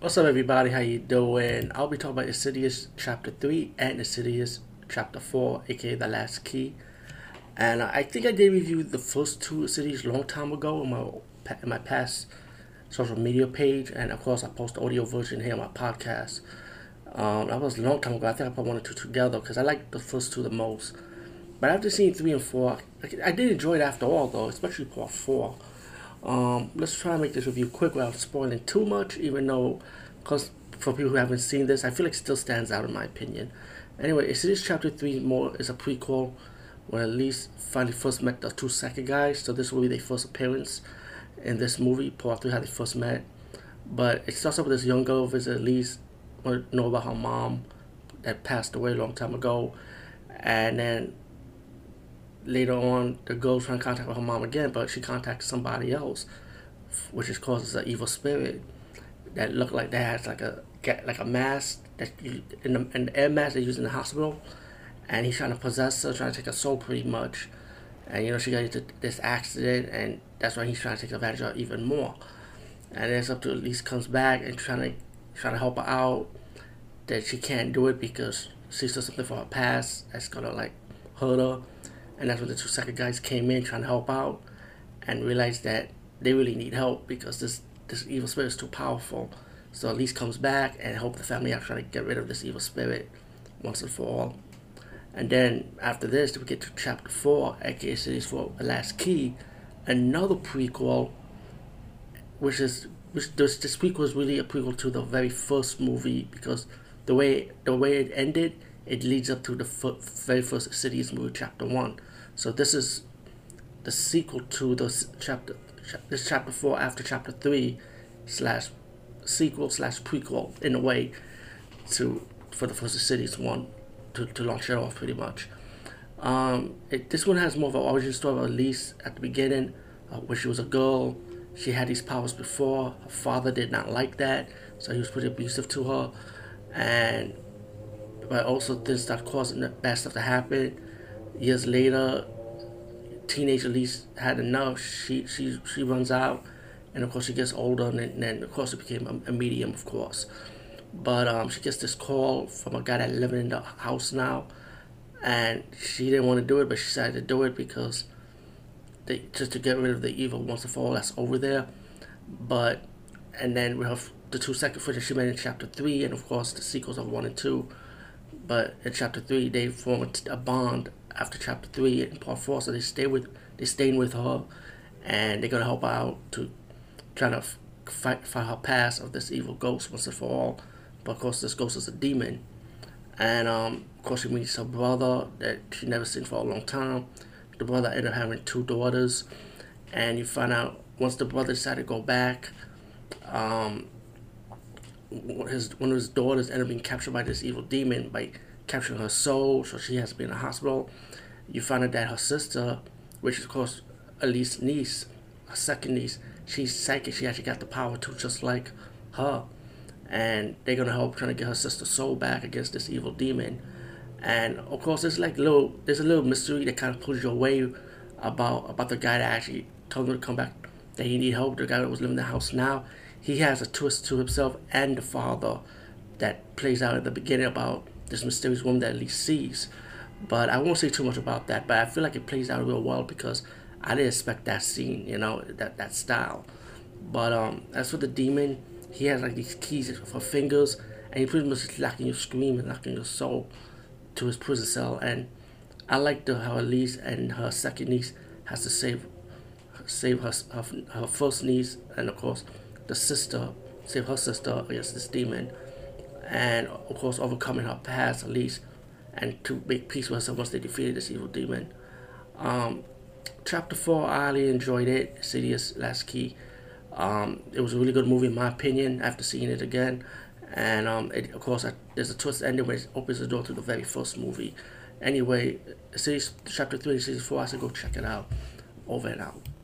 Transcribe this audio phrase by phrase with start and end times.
[0.00, 0.70] What's up, everybody?
[0.70, 1.70] How you doing?
[1.74, 6.74] I'll be talking about Insidious Chapter 3 and Insidious Chapter 4, aka The Last Key.
[7.54, 11.02] And I think I did review the first two Insidious long time ago in my,
[11.62, 12.28] in my past
[12.88, 13.90] social media page.
[13.94, 16.40] And of course, I post the audio version here on my podcast.
[17.12, 18.26] Um, that was a long time ago.
[18.26, 20.48] I think I put one or two together because I like the first two the
[20.48, 20.96] most.
[21.60, 22.78] But after seeing 3 and 4,
[23.22, 25.56] I did enjoy it after all, though, especially part 4.
[26.22, 29.80] Um, let's try and make this review quick without spoiling too much, even though,
[30.22, 32.92] because for people who haven't seen this, I feel like it still stands out in
[32.92, 33.50] my opinion.
[33.98, 36.32] Anyway, Insidious Chapter 3 more is a prequel
[36.86, 40.24] where Elise finally first met the two second guys, so this will be their first
[40.24, 40.80] appearance
[41.42, 42.10] in this movie.
[42.10, 43.24] Part 3 how they first met.
[43.86, 45.98] But it starts off with this young girl visit Elise
[46.44, 47.64] want to know about her mom
[48.22, 49.74] that passed away a long time ago.
[50.38, 51.14] And then
[52.44, 56.26] later on, the girl's trying to contact her mom again, but she contacts somebody else,
[57.10, 58.62] which is causes an uh, evil spirit
[59.34, 62.86] that look like that has like a get like a mask that you, in the,
[62.94, 64.40] in the air mask they use in the hospital,
[65.08, 67.48] and he's trying to possess her, trying to take her soul pretty much,
[68.06, 71.12] and you know she got into this accident, and that's why he's trying to take
[71.12, 72.14] advantage of her even more,
[72.92, 74.92] and it's up to Elise comes back and trying to
[75.34, 76.28] trying to help her out,
[77.06, 80.72] that she can't do it because she's still something for her past that's gonna like
[81.16, 81.60] hurt her
[82.20, 84.42] and that's when the two second guys came in trying to help out
[85.06, 85.90] and realized that
[86.20, 89.30] they really need help because this this evil spirit is too powerful.
[89.72, 92.44] So Elise comes back and help the family out trying to get rid of this
[92.44, 93.10] evil spirit
[93.62, 94.36] once and for all.
[95.14, 99.34] And then after this, we get to chapter four, aka Insidious for the Last Key,
[99.86, 101.10] another prequel,
[102.38, 106.28] which is which this this prequel is really a prequel to the very first movie
[106.30, 106.66] because
[107.06, 108.52] the way the way it ended,
[108.86, 111.98] it leads up to the f- very first Insidious movie, chapter one.
[112.40, 113.02] So this is
[113.84, 115.56] the sequel to the chapter.
[116.08, 117.76] This chapter four after chapter three,
[118.24, 118.70] slash
[119.26, 121.12] sequel slash prequel in a way,
[121.90, 123.66] to for the first Insidious one,
[124.14, 125.48] to, to launch it off pretty much.
[126.18, 129.74] Um, it, this one has more of an origin story of Elise at the beginning,
[130.10, 131.18] uh, where she was a girl.
[131.54, 132.94] She had these powers before.
[133.02, 134.48] Her father did not like that,
[134.78, 136.10] so he was pretty abusive to her,
[136.72, 137.34] and
[138.30, 140.86] but also things causing the bad stuff to happen
[141.40, 142.26] years later,
[143.26, 144.80] teenage Elise had enough.
[144.80, 146.44] She she she runs out,
[146.94, 149.70] and of course she gets older, and then of course it became a, a medium,
[149.70, 150.26] of course.
[150.92, 154.46] But um, she gets this call from a guy that living in the house now,
[155.22, 158.04] and she didn't want to do it, but she decided to do it because
[159.06, 161.66] they just to get rid of the evil once and for all that's over there.
[162.28, 162.84] But
[163.40, 166.26] and then we have the two second footage she made in chapter three, and of
[166.26, 167.68] course the sequels of one and two.
[168.46, 172.60] But in chapter three, they form a bond after chapter three and part four.
[172.60, 174.42] So they stay with they staying with her,
[175.04, 176.50] and they're gonna help out to
[177.14, 177.42] try to
[177.84, 180.60] fight fight her past of this evil ghost once and for all.
[181.04, 182.42] But of course, this ghost is a demon,
[183.18, 186.62] and um, of course she meets her brother that she never seen for a long
[186.62, 187.06] time.
[187.58, 189.24] The brother ended up having two daughters,
[189.92, 192.50] and you find out once the brother decided to go back.
[193.26, 193.88] Um,
[195.48, 198.30] his one of his daughters ended up being captured by this evil demon by
[198.70, 200.88] capturing her soul, so she has to be in a hospital.
[201.50, 202.78] You find out that her sister,
[203.20, 203.82] which is of course
[204.22, 205.06] Elise's niece,
[205.46, 207.14] her second niece, she's psychic.
[207.14, 208.70] She actually got the power to just like
[209.12, 209.42] her,
[210.08, 213.60] and they're gonna help trying to get her sister's soul back against this evil demon.
[214.22, 217.30] And of course, there's like little, there's a little mystery that kind of pulls you
[217.30, 217.72] away
[218.18, 220.52] about about the guy that actually told him to come back,
[220.94, 221.56] that he need help.
[221.56, 222.84] The guy that was living in the house now,
[223.20, 225.58] he has a twist to himself and the father
[226.18, 229.68] that plays out at the beginning about this mysterious woman that Elise sees.
[230.28, 231.66] But I won't say too much about that.
[231.66, 233.42] But I feel like it plays out real well because
[233.80, 236.44] I didn't expect that scene, you know, that that style.
[237.10, 238.62] But um, as for the demon,
[238.92, 240.76] he has like these keys for fingers,
[241.10, 243.48] and he pretty much is locking your scream and locking your soul
[244.16, 244.98] to his prison cell.
[244.98, 245.28] And
[245.88, 248.12] I like the how Elise and her second niece
[248.44, 249.06] has to save
[249.86, 252.44] save her, her her first niece and of course
[252.86, 253.48] the sister
[253.84, 255.50] save her sister against this demon
[256.28, 258.60] and of course overcoming her past at least
[259.14, 261.72] and to make peace with herself once they defeated this evil demon.
[262.38, 262.84] Um,
[263.44, 265.14] chapter 4, I really enjoyed it.
[265.16, 266.36] Insidious Last Key.
[266.92, 270.04] Um, it was a really good movie in my opinion after seeing it again.
[270.52, 273.42] And um, it, of course, I, there's a twist ending where it opens the door
[273.44, 274.54] to the very first movie.
[275.00, 275.58] Anyway,
[275.96, 278.26] series chapter 3 and series 4, I said go check it out.
[278.88, 279.40] Over and out.